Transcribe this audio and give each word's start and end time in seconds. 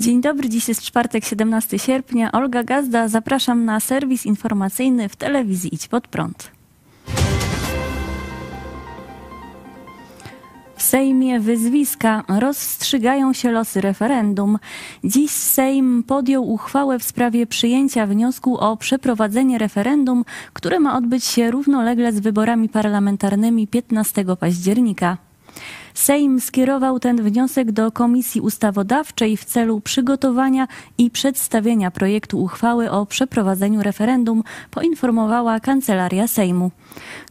Dzień 0.00 0.20
dobry, 0.20 0.48
dziś 0.48 0.68
jest 0.68 0.82
czwartek, 0.82 1.24
17 1.24 1.78
sierpnia. 1.78 2.32
Olga 2.32 2.62
Gazda, 2.62 3.08
zapraszam 3.08 3.64
na 3.64 3.80
serwis 3.80 4.26
informacyjny 4.26 5.08
w 5.08 5.16
telewizji 5.16 5.74
Idź 5.74 5.88
Pod 5.88 6.08
Prąd. 6.08 6.50
W 10.76 10.82
Sejmie 10.82 11.40
wyzwiska 11.40 12.24
rozstrzygają 12.28 13.32
się 13.32 13.50
losy 13.50 13.80
referendum. 13.80 14.58
Dziś 15.04 15.30
Sejm 15.30 16.02
podjął 16.02 16.50
uchwałę 16.50 16.98
w 16.98 17.04
sprawie 17.04 17.46
przyjęcia 17.46 18.06
wniosku 18.06 18.58
o 18.58 18.76
przeprowadzenie 18.76 19.58
referendum, 19.58 20.24
które 20.52 20.80
ma 20.80 20.96
odbyć 20.96 21.24
się 21.24 21.50
równolegle 21.50 22.12
z 22.12 22.20
wyborami 22.20 22.68
parlamentarnymi 22.68 23.66
15 23.66 24.24
października. 24.40 25.16
Sejm 25.98 26.40
skierował 26.40 27.00
ten 27.00 27.22
wniosek 27.22 27.72
do 27.72 27.92
Komisji 27.92 28.40
Ustawodawczej 28.40 29.36
w 29.36 29.44
celu 29.44 29.80
przygotowania 29.80 30.68
i 30.98 31.10
przedstawienia 31.10 31.90
projektu 31.90 32.42
uchwały 32.42 32.90
o 32.90 33.06
przeprowadzeniu 33.06 33.82
referendum, 33.82 34.42
poinformowała 34.70 35.60
Kancelaria 35.60 36.26
Sejmu. 36.26 36.70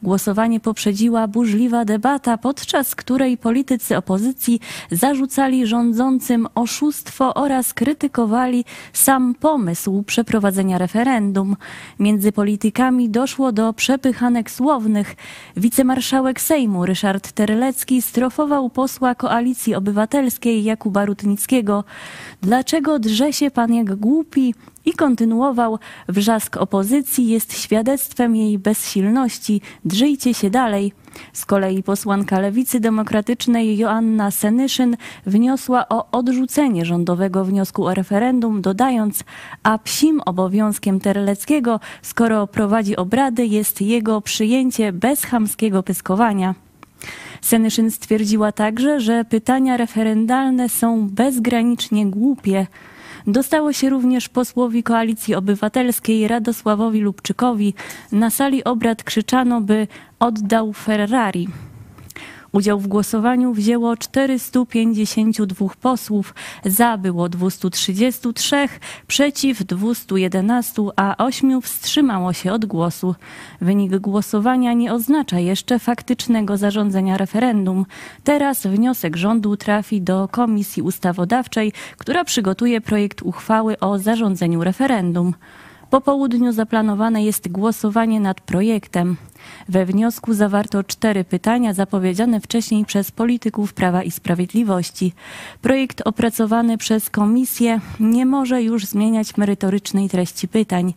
Głosowanie 0.04 0.60
poprzedziła 0.60 1.28
burzliwa 1.28 1.86
debata, 1.86 2.38
podczas 2.38 2.96
której 2.96 3.38
politycy 3.38 3.98
opozycji 3.98 4.60
zarzucali 4.92 5.68
rządzącym 5.68 6.48
oszustwo 6.56 7.34
oraz 7.34 7.74
krytykowali 7.74 8.66
sam 8.94 9.36
pomysł 9.36 10.04
przeprowadzenia 10.04 10.78
referendum. 10.78 11.56
Między 12.00 12.32
politykami 12.32 13.10
doszło 13.10 13.52
do 13.52 13.74
przepychanek 13.74 14.52
słownych. 14.52 15.16
Wicemarszałek 15.58 16.42
Sejmu 16.42 16.86
Ryszard 16.86 17.32
Terlecki 17.32 18.02
strofował 18.02 18.57
posła 18.66 19.16
Koalicji 19.16 19.76
Obywatelskiej 19.76 20.64
Jakuba 20.64 21.06
Rutnickiego. 21.06 21.84
Dlaczego 22.42 23.00
drze 23.00 23.34
się 23.34 23.52
pan 23.52 23.74
jak 23.74 23.96
głupi? 23.96 24.54
I 24.86 24.94
kontynuował, 24.94 25.80
wrzask 26.08 26.58
opozycji 26.58 27.28
jest 27.28 27.60
świadectwem 27.60 28.36
jej 28.36 28.60
bezsilności, 28.60 29.62
drżyjcie 29.86 30.34
się 30.34 30.50
dalej. 30.50 30.94
Z 31.34 31.46
kolei 31.46 31.84
posłanka 31.84 32.40
Lewicy 32.40 32.80
Demokratycznej 32.80 33.78
Joanna 33.78 34.32
Senyszyn 34.32 34.98
wniosła 35.26 35.90
o 35.90 36.12
odrzucenie 36.12 36.86
rządowego 36.86 37.46
wniosku 37.46 37.86
o 37.86 37.94
referendum, 37.94 38.62
dodając, 38.62 39.24
a 39.64 39.78
psim 39.78 40.22
obowiązkiem 40.26 41.00
Terleckiego, 41.00 41.80
skoro 42.02 42.48
prowadzi 42.48 42.96
obrady, 42.96 43.46
jest 43.46 43.82
jego 43.82 44.22
przyjęcie 44.22 44.94
bez 44.94 45.26
chamskiego 45.26 45.84
pyskowania. 45.84 46.67
Senyszyn 47.42 47.92
stwierdziła 47.92 48.52
także, 48.52 49.00
że 49.00 49.26
pytania 49.26 49.78
referendalne 49.78 50.70
są 50.70 51.10
bezgranicznie 51.10 52.06
głupie. 52.06 52.68
Dostało 53.28 53.74
się 53.74 53.90
również 53.90 54.30
posłowi 54.30 54.84
Koalicji 54.84 55.36
Obywatelskiej 55.36 56.28
Radosławowi 56.28 57.02
Lubczykowi. 57.02 57.74
Na 58.12 58.30
sali 58.30 58.64
obrad 58.64 59.04
krzyczano, 59.04 59.62
by 59.62 59.88
oddał 60.20 60.74
Ferrari. 60.74 61.48
Udział 62.52 62.80
w 62.80 62.88
głosowaniu 62.88 63.54
wzięło 63.54 63.98
452 63.98 65.68
posłów, 65.82 66.34
za 66.66 66.98
było 66.98 67.30
233, 67.30 68.68
przeciw 69.08 69.64
211, 69.64 70.82
a 70.96 71.26
8 71.26 71.62
wstrzymało 71.62 72.34
się 72.34 72.52
od 72.52 72.66
głosu. 72.66 73.16
Wynik 73.62 73.98
głosowania 73.98 74.74
nie 74.74 74.94
oznacza 74.94 75.40
jeszcze 75.40 75.80
faktycznego 75.80 76.58
zarządzenia 76.58 77.18
referendum. 77.18 77.86
Teraz 78.24 78.68
wniosek 78.68 79.16
rządu 79.16 79.58
trafi 79.58 80.02
do 80.02 80.28
Komisji 80.28 80.84
Ustawodawczej, 80.84 81.74
która 81.98 82.24
przygotuje 82.24 82.82
projekt 82.82 83.22
uchwały 83.22 83.80
o 83.80 84.00
zarządzeniu 84.00 84.64
referendum. 84.64 85.34
Po 85.90 86.02
południu 86.02 86.52
zaplanowane 86.52 87.24
jest 87.24 87.52
głosowanie 87.52 88.20
nad 88.20 88.42
projektem. 88.42 89.18
We 89.70 89.86
wniosku 89.86 90.34
zawarto 90.34 90.84
cztery 90.84 91.24
pytania 91.24 91.74
zapowiedziane 91.74 92.42
wcześniej 92.42 92.86
przez 92.86 93.12
polityków 93.12 93.74
Prawa 93.74 94.04
i 94.04 94.12
Sprawiedliwości. 94.12 95.14
Projekt 95.62 96.02
opracowany 96.06 96.78
przez 96.78 97.10
komisję 97.10 97.80
nie 98.00 98.26
może 98.26 98.64
już 98.64 98.86
zmieniać 98.86 99.38
merytorycznej 99.38 100.10
treści 100.10 100.48
pytań. 100.48 100.94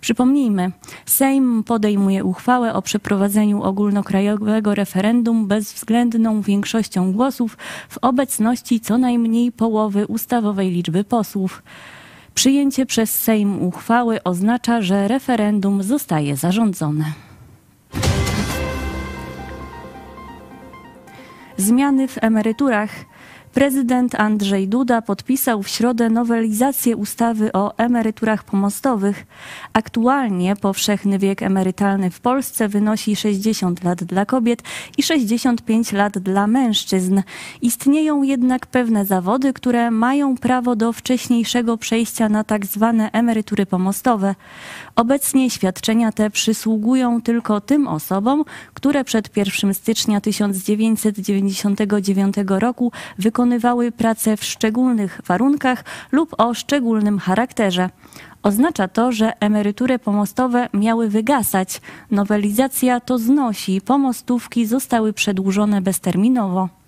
Przypomnijmy, 0.00 0.72
Sejm 1.06 1.64
podejmuje 1.64 2.24
uchwałę 2.24 2.74
o 2.74 2.82
przeprowadzeniu 2.82 3.62
ogólnokrajowego 3.62 4.74
referendum 4.74 5.46
bezwzględną 5.46 6.40
większością 6.40 7.12
głosów 7.12 7.58
w 7.88 7.98
obecności 7.98 8.80
co 8.80 8.98
najmniej 8.98 9.52
połowy 9.52 10.06
ustawowej 10.06 10.70
liczby 10.70 11.04
posłów. 11.04 11.62
Przyjęcie 12.34 12.86
przez 12.86 13.18
Sejm 13.18 13.62
uchwały 13.62 14.22
oznacza, 14.22 14.82
że 14.82 15.08
referendum 15.08 15.82
zostaje 15.82 16.36
zarządzone. 16.36 17.04
Zmiany 21.56 22.08
w 22.08 22.24
emeryturach. 22.24 22.90
Prezydent 23.54 24.14
Andrzej 24.14 24.68
Duda 24.68 25.02
podpisał 25.02 25.62
w 25.62 25.68
środę 25.68 26.10
nowelizację 26.10 26.96
ustawy 26.96 27.52
o 27.52 27.78
emeryturach 27.78 28.44
pomostowych. 28.44 29.26
Aktualnie 29.72 30.56
powszechny 30.56 31.18
wiek 31.18 31.42
emerytalny 31.42 32.10
w 32.10 32.20
Polsce 32.20 32.68
wynosi 32.68 33.16
60 33.16 33.84
lat 33.84 34.04
dla 34.04 34.26
kobiet 34.26 34.62
i 34.98 35.02
65 35.02 35.92
lat 35.92 36.18
dla 36.18 36.46
mężczyzn. 36.46 37.22
Istnieją 37.62 38.22
jednak 38.22 38.66
pewne 38.66 39.04
zawody, 39.04 39.52
które 39.52 39.90
mają 39.90 40.36
prawo 40.36 40.76
do 40.76 40.92
wcześniejszego 40.92 41.76
przejścia 41.76 42.28
na 42.28 42.44
tak 42.44 42.66
zwane 42.66 43.12
emerytury 43.12 43.66
pomostowe. 43.66 44.34
Obecnie 44.96 45.50
świadczenia 45.50 46.12
te 46.12 46.30
przysługują 46.30 47.22
tylko 47.22 47.60
tym 47.60 47.88
osobom, 47.88 48.44
które 48.74 49.04
przed 49.04 49.36
1 49.36 49.74
stycznia 49.74 50.20
1999 50.20 52.36
roku 52.46 52.92
wykonywały 53.40 53.92
pracę 53.92 54.36
w 54.36 54.44
szczególnych 54.44 55.20
warunkach 55.26 55.84
lub 56.12 56.34
o 56.38 56.54
szczególnym 56.54 57.18
charakterze. 57.18 57.90
Oznacza 58.42 58.88
to, 58.88 59.12
że 59.12 59.32
emerytury 59.40 59.98
pomostowe 59.98 60.68
miały 60.74 61.08
wygasać. 61.08 61.80
Nowelizacja 62.10 63.00
to 63.00 63.18
znosi, 63.18 63.80
pomostówki 63.80 64.66
zostały 64.66 65.12
przedłużone 65.12 65.80
bezterminowo. 65.80 66.79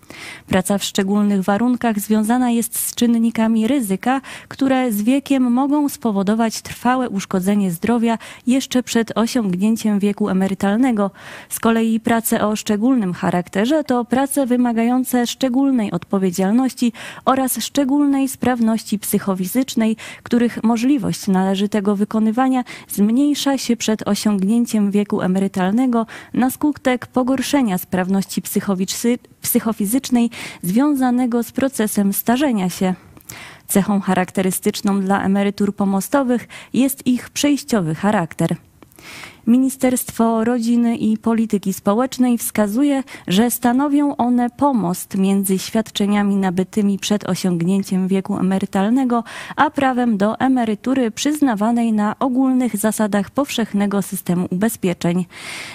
Praca 0.47 0.79
w 0.79 0.85
szczególnych 0.85 1.43
warunkach 1.43 2.01
związana 2.01 2.51
jest 2.51 2.79
z 2.79 2.95
czynnikami 2.95 3.69
ryzyka, 3.69 4.21
które 4.49 4.93
z 4.93 5.03
wiekiem 5.03 5.53
mogą 5.53 5.89
spowodować 5.89 6.63
trwałe 6.63 7.09
uszkodzenie 7.09 7.71
zdrowia 7.71 8.19
jeszcze 8.47 8.83
przed 8.83 9.19
osiągnięciem 9.19 9.99
wieku 9.99 10.29
emerytalnego. 10.29 11.11
Z 11.49 11.61
kolei 11.61 12.01
prace 12.01 12.47
o 12.47 12.57
szczególnym 12.57 13.13
charakterze 13.13 13.85
to 13.85 14.05
prace 14.05 14.47
wymagające 14.47 15.27
szczególnej 15.27 15.91
odpowiedzialności 15.91 16.93
oraz 17.25 17.59
szczególnej 17.59 18.29
sprawności 18.29 18.99
psychofizycznej, 18.99 19.97
których 20.23 20.63
możliwość 20.63 21.29
należytego 21.29 21.97
wykonywania 21.97 22.65
zmniejsza 22.89 23.59
się 23.59 23.77
przed 23.77 24.09
osiągnięciem 24.09 24.91
wieku 24.91 25.23
emerytalnego 25.23 26.07
na 26.35 26.51
skutek 26.51 27.07
pogorszenia 27.07 27.79
sprawności 27.79 28.43
psychofizycznej 28.43 29.32
związanego 30.63 31.43
z 31.43 31.53
procesem 31.53 32.13
starzenia 32.13 32.71
się. 32.71 32.95
Cechą 33.69 34.01
charakterystyczną 34.01 35.01
dla 35.01 35.25
emerytur 35.25 35.77
pomostowych 35.77 36.49
jest 36.73 37.07
ich 37.07 37.31
przejściowy 37.31 37.95
charakter. 37.95 38.57
Ministerstwo 39.47 40.45
Rodziny 40.45 40.97
i 40.97 41.19
Polityki 41.19 41.73
Społecznej 41.73 42.39
wskazuje, 42.39 43.03
że 43.27 43.51
stanowią 43.51 44.17
one 44.17 44.51
pomost 44.51 45.17
między 45.17 45.59
świadczeniami 45.59 46.37
nabytymi 46.37 46.99
przed 46.99 47.29
osiągnięciem 47.29 48.09
wieku 48.09 48.39
emerytalnego, 48.39 49.25
a 49.57 49.71
prawem 49.71 50.17
do 50.17 50.39
emerytury 50.39 51.11
przyznawanej 51.11 51.93
na 51.93 52.19
ogólnych 52.19 52.77
zasadach 52.77 53.31
powszechnego 53.31 54.03
systemu 54.03 54.47
ubezpieczeń. 54.51 55.27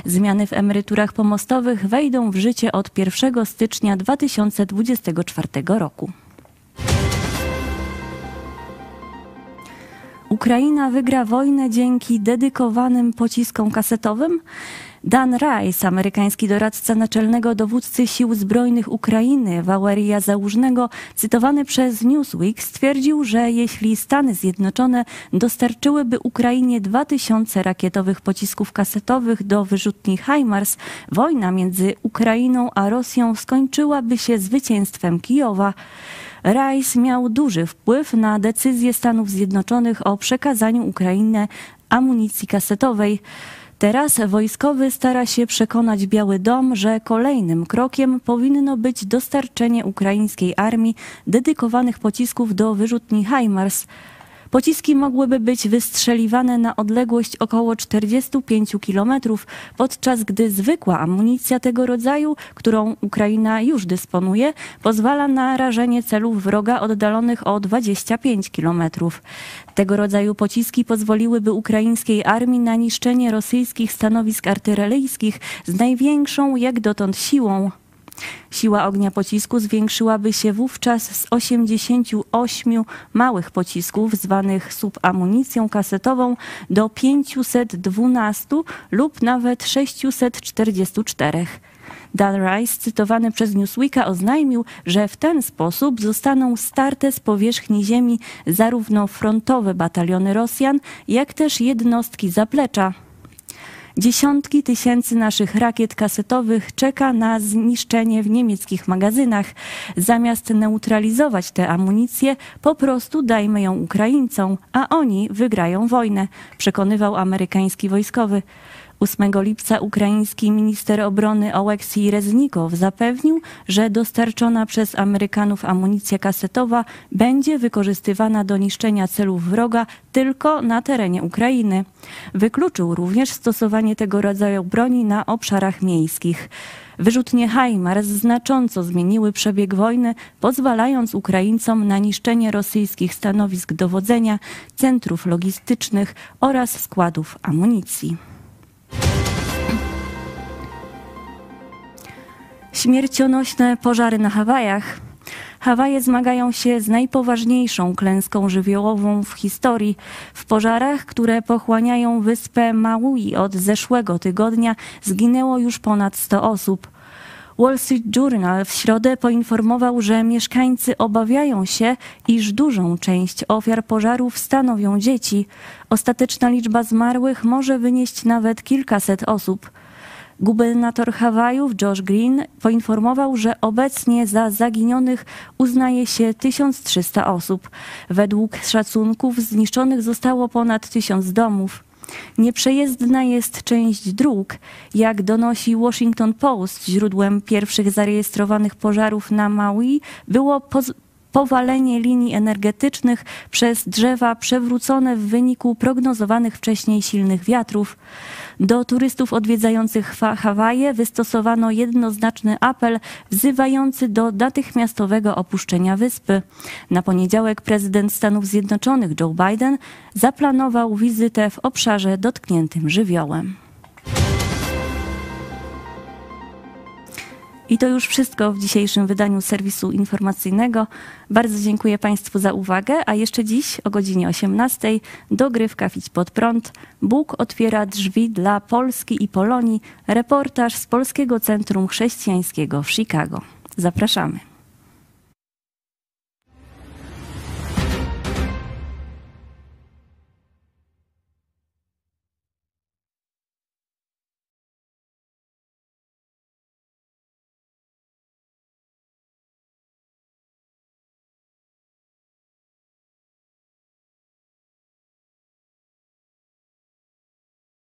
Zmiany 0.06 0.48
w 0.48 0.54
emeryturach 0.54 1.14
pomostowych 1.14 1.88
wejdą 1.88 2.32
w 2.32 2.36
życie 2.36 2.72
od 2.72 2.98
1 2.98 3.46
stycznia 3.46 3.98
2024 3.98 5.48
roku. 5.68 6.12
Ukraina 10.30 10.90
wygra 10.90 11.26
wojnę 11.26 11.70
dzięki 11.70 12.20
dedykowanym 12.20 13.14
pociskom 13.14 13.72
kasetowym? 13.72 14.42
Dan 15.07 15.38
Rice, 15.38 15.88
amerykański 15.88 16.48
doradca 16.48 16.95
naczelnego 16.95 17.56
dowódcy 17.56 18.07
sił 18.07 18.36
zbrojnych 18.36 18.92
Ukrainy, 18.92 19.63
Waleria 19.63 20.19
Załużnego, 20.19 20.89
cytowany 21.15 21.65
przez 21.65 22.01
Newsweek, 22.01 22.63
stwierdził, 22.63 23.24
że 23.24 23.51
jeśli 23.51 23.95
Stany 23.95 24.36
Zjednoczone 24.36 25.06
dostarczyłyby 25.33 26.19
Ukrainie 26.24 26.81
2000 26.81 27.63
rakietowych 27.63 28.21
pocisków 28.21 28.71
kasetowych 28.71 29.44
do 29.44 29.65
wyrzutni 29.65 30.18
HIMARS, 30.18 30.77
wojna 31.12 31.51
między 31.51 31.94
Ukrainą 32.04 32.69
a 32.75 32.89
Rosją 32.89 33.36
skończyłaby 33.36 34.18
się 34.18 34.38
zwycięstwem 34.38 35.19
Kijowa. 35.19 35.74
Rice 36.45 37.00
miał 37.00 37.30
duży 37.30 37.65
wpływ 37.65 38.13
na 38.13 38.39
decyzję 38.39 38.94
Stanów 38.94 39.30
Zjednoczonych 39.30 40.07
o 40.07 40.18
przekazaniu 40.18 40.88
Ukrainie 40.88 41.48
amunicji 41.89 42.48
kasetowej. 42.48 43.19
Teraz 43.80 44.20
wojskowy 44.28 44.92
stara 44.92 45.26
się 45.26 45.48
przekonać 45.48 46.08
Biały 46.08 46.40
Dom, 46.40 46.76
że 46.76 47.00
kolejnym 47.00 47.66
krokiem 47.66 48.20
powinno 48.20 48.78
być 48.78 49.06
dostarczenie 49.06 49.86
ukraińskiej 49.86 50.54
armii 50.58 50.96
dedykowanych 51.28 52.00
pocisków 52.00 52.56
do 52.56 52.76
wyrzutni 52.76 53.26
HIMARS. 53.26 53.88
Pociski 54.52 54.96
mogłyby 54.96 55.40
być 55.40 55.68
wystrzeliwane 55.68 56.58
na 56.58 56.76
odległość 56.76 57.36
około 57.36 57.76
45 57.76 58.76
km, 58.86 59.14
podczas 59.78 60.24
gdy 60.24 60.52
zwykła 60.52 61.00
amunicja 61.00 61.60
tego 61.60 61.86
rodzaju, 61.86 62.36
którą 62.54 62.96
Ukraina 63.02 63.62
już 63.62 63.86
dysponuje, 63.86 64.54
pozwala 64.84 65.28
na 65.28 65.58
rażenie 65.58 66.04
celów 66.04 66.44
wroga 66.44 66.80
oddalonych 66.80 67.48
o 67.48 67.60
25 67.60 68.50
km. 68.50 68.84
Tego 69.76 69.98
rodzaju 69.98 70.36
pociski 70.36 70.86
pozwoliłyby 70.86 71.52
ukraińskiej 71.52 72.26
armii 72.26 72.60
na 72.60 72.76
niszczenie 72.76 73.32
rosyjskich 73.32 73.94
stanowisk 73.94 74.48
artyleryjskich 74.48 75.40
z 75.66 75.80
największą 75.80 76.56
jak 76.56 76.80
dotąd 76.80 77.18
siłą. 77.18 77.72
Siła 78.52 78.86
ognia 78.86 79.12
pocisku 79.12 79.60
zwiększyłaby 79.60 80.34
się 80.34 80.54
wówczas 80.54 81.04
z 81.04 81.28
88 81.30 82.84
małych 83.14 83.52
pocisków 83.52 84.14
zwanych 84.14 84.74
subamunicją 84.74 85.69
kasetową 85.69 86.36
do 86.69 86.90
512 86.90 88.46
lub 88.92 89.22
nawet 89.22 89.64
644. 89.64 91.48
Dan 92.16 92.36
Rice, 92.36 92.78
cytowany 92.80 93.31
przez 93.31 93.56
Newsweeka, 93.56 94.06
oznajmił, 94.06 94.66
że 94.86 95.08
w 95.08 95.18
ten 95.18 95.42
sposób 95.42 96.02
zostaną 96.02 96.56
starte 96.56 97.12
z 97.12 97.19
powierzchni 97.19 97.86
ziemi 97.86 98.19
zarówno 98.48 99.08
frontowe 99.08 99.74
bataliony 99.74 100.34
Rosjan, 100.34 100.80
jak 101.08 101.34
też 101.34 101.62
jednostki 101.62 102.30
zaplecza. 102.30 103.06
Dziesiątki 104.00 104.64
tysięcy 104.64 105.16
naszych 105.16 105.56
rakiet 105.56 105.96
kasetowych 105.96 106.76
czeka 106.76 107.14
na 107.14 107.40
zniszczenie 107.40 108.24
w 108.24 108.30
niemieckich 108.30 108.88
magazynach. 108.88 109.46
Zamiast 109.98 110.50
neutralizować 110.50 111.52
tę 111.52 111.68
amunicję, 111.70 112.36
po 112.62 112.76
prostu 112.76 113.22
dajmy 113.22 113.62
ją 113.62 113.76
Ukraińcom, 113.78 114.58
a 114.74 114.90
oni 114.90 115.30
wygrają 115.32 115.88
wojnę, 115.88 116.28
przekonywał 116.58 117.16
amerykański 117.16 117.90
wojskowy. 117.90 118.42
8 119.00 119.32
lipca 119.42 119.80
ukraiński 119.80 120.52
minister 120.52 121.02
obrony 121.02 121.54
Oleksij 121.56 122.12
Reznikow 122.12 122.74
zapewnił, 122.74 123.42
że 123.68 123.90
dostarczona 123.90 124.66
przez 124.66 125.00
Amerykanów 125.00 125.66
amunicja 125.66 126.20
kasetowa 126.20 126.86
będzie 127.12 127.60
wykorzystywana 127.60 128.44
do 128.44 128.58
niszczenia 128.58 129.08
celów 129.08 129.44
wroga 129.44 129.86
tylko 130.12 130.62
na 130.62 130.82
terenie 130.82 131.24
Ukrainy. 131.24 131.86
Wykluczył 132.34 132.96
również 132.96 133.30
stosowanie 133.30 133.96
tego 133.96 134.22
rodzaju 134.22 134.64
broni 134.64 135.06
na 135.06 135.26
obszarach 135.26 135.82
miejskich. 135.82 136.50
Wyrzutnie 137.00 137.50
HIMARS 137.50 138.06
znacząco 138.06 138.84
zmieniły 138.84 139.32
przebieg 139.32 139.76
wojny, 139.76 140.16
pozwalając 140.40 141.16
Ukraińcom 141.16 141.88
na 141.88 141.98
niszczenie 141.98 142.52
rosyjskich 142.52 143.14
stanowisk 143.14 143.74
dowodzenia, 143.74 144.40
centrów 144.76 145.26
logistycznych 145.26 146.16
oraz 146.40 146.80
składów 146.80 147.38
amunicji. 147.42 148.18
Śmiercionośne 152.78 153.78
pożary 153.78 154.20
na 154.20 154.30
Hawajach. 154.30 155.00
Hawaje 155.60 156.02
zmagają 156.02 156.52
się 156.52 156.82
z 156.82 156.88
najpoważniejszą 156.88 157.96
klęską 157.96 158.50
żywiołową 158.50 159.24
w 159.24 159.32
historii. 159.32 159.98
W 160.34 160.46
pożarach, 160.46 161.06
które 161.06 161.42
pochłaniają 161.42 162.22
wyspę 162.22 162.74
Maui 162.74 163.36
od 163.36 163.56
zeszłego 163.56 164.20
tygodnia, 164.20 164.76
zginęło 165.04 165.58
już 165.58 165.80
ponad 165.80 166.16
100 166.16 166.52
osób. 166.52 166.88
Wall 167.60 167.80
Street 167.80 168.16
Journal 168.16 168.66
w 168.66 168.72
środę 168.72 169.18
poinformował, 169.18 170.02
że 170.02 170.24
mieszkańcy 170.24 170.98
obawiają 170.98 171.66
się, 171.66 171.98
iż 172.28 172.54
dużą 172.54 172.98
część 172.98 173.44
ofiar 173.48 173.86
pożarów 173.86 174.38
stanowią 174.38 175.00
dzieci. 175.00 175.48
Ostateczna 175.90 176.50
liczba 176.50 176.84
zmarłych 176.84 177.44
może 177.44 177.80
wynieść 177.80 178.26
nawet 178.26 178.64
kilkaset 178.64 179.24
osób. 179.24 179.72
Gubernator 180.39 181.13
Hawajów 181.13 181.72
Josh 181.81 182.01
Green 182.01 182.44
poinformował, 182.62 183.38
że 183.38 183.62
obecnie 183.62 184.28
za 184.28 184.50
zaginionych 184.50 185.25
uznaje 185.57 186.07
się 186.07 186.34
1300 186.34 187.28
osób. 187.28 187.69
Według 188.10 188.57
szacunków 188.57 189.39
zniszczonych 189.39 190.01
zostało 190.01 190.50
ponad 190.50 190.89
1000 190.89 191.34
domów. 191.34 191.84
Nieprzejezdna 192.38 193.24
jest 193.24 193.63
część 193.63 194.13
dróg. 194.13 194.56
Jak 194.95 195.22
donosi 195.22 195.75
Washington 195.75 196.34
Post, 196.34 196.86
źródłem 196.86 197.42
pierwszych 197.42 197.92
zarejestrowanych 197.92 198.75
pożarów 198.75 199.31
na 199.31 199.50
Maui 199.50 200.01
było 200.28 200.62
powalenie 201.38 202.00
linii 202.00 202.34
energetycznych 202.34 203.25
przez 203.51 203.89
drzewa 203.89 204.36
przewrócone 204.36 205.16
w 205.16 205.19
wyniku 205.19 205.75
prognozowanych 205.75 206.57
wcześniej 206.57 207.01
silnych 207.01 207.44
wiatrów. 207.44 207.98
Do 208.60 208.86
turystów 208.86 209.34
odwiedzających 209.34 210.16
Hawaje 210.38 210.94
wystosowano 210.94 211.72
jednoznaczny 211.72 212.57
apel 212.60 213.00
wzywający 213.31 214.10
do 214.10 214.31
natychmiastowego 214.31 215.36
opuszczenia 215.36 215.98
wyspy. 215.98 216.42
Na 216.92 217.01
poniedziałek 217.01 217.62
prezydent 217.62 218.13
Stanów 218.13 218.45
Zjednoczonych 218.45 219.12
Joe 219.19 219.33
Biden 219.50 219.78
zaplanował 220.13 220.95
wizytę 220.95 221.50
w 221.50 221.60
obszarze 221.60 222.18
dotkniętym 222.18 222.90
żywiołem. 222.90 223.67
I 227.69 227.78
to 227.78 227.88
już 227.88 228.08
wszystko 228.08 228.54
w 228.54 228.60
dzisiejszym 228.60 229.08
wydaniu 229.08 229.42
serwisu 229.42 229.92
informacyjnego. 229.92 230.88
Bardzo 231.30 231.59
dziękuję 231.59 231.97
Państwu 231.97 232.40
za 232.40 232.54
uwagę, 232.54 232.95
a 233.06 233.14
jeszcze 233.14 233.45
dziś 233.45 233.80
o 233.83 233.90
godzinie 233.90 234.28
18 234.28 235.00
dogrywka 235.31 235.90
Fić 235.90 236.09
pod 236.09 236.31
prąd. 236.31 236.74
Bóg 237.02 237.36
otwiera 237.38 237.86
drzwi 237.86 238.30
dla 238.30 238.59
Polski 238.59 239.24
i 239.24 239.28
Polonii. 239.28 239.81
Reportaż 240.07 240.76
z 240.76 240.88
Polskiego 240.88 241.40
Centrum 241.40 241.88
Chrześcijańskiego 241.88 242.83
w 242.83 242.92
Chicago. 242.92 243.42
Zapraszamy. 243.78 244.56